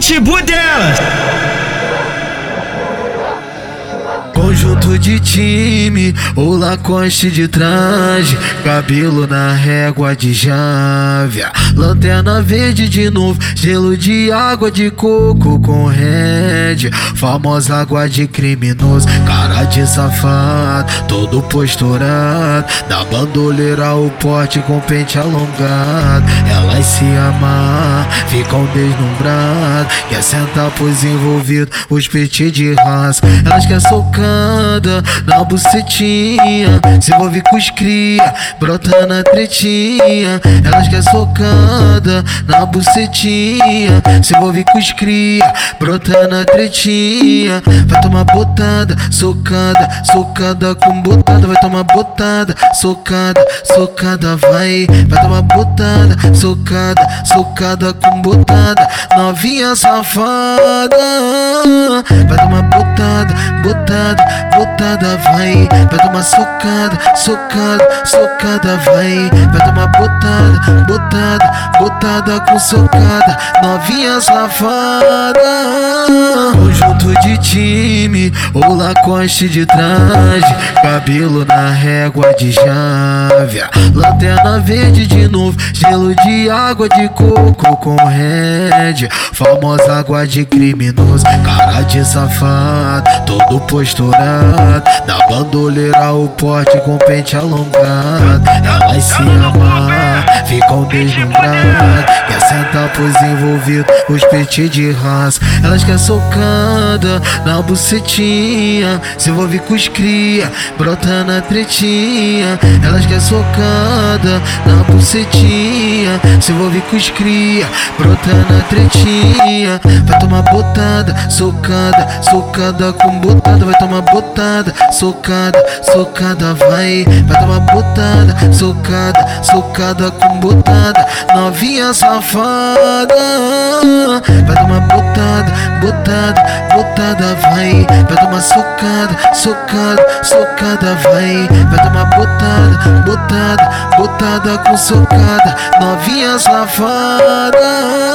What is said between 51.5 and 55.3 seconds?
tomar botada, socada, socada, vai. Vai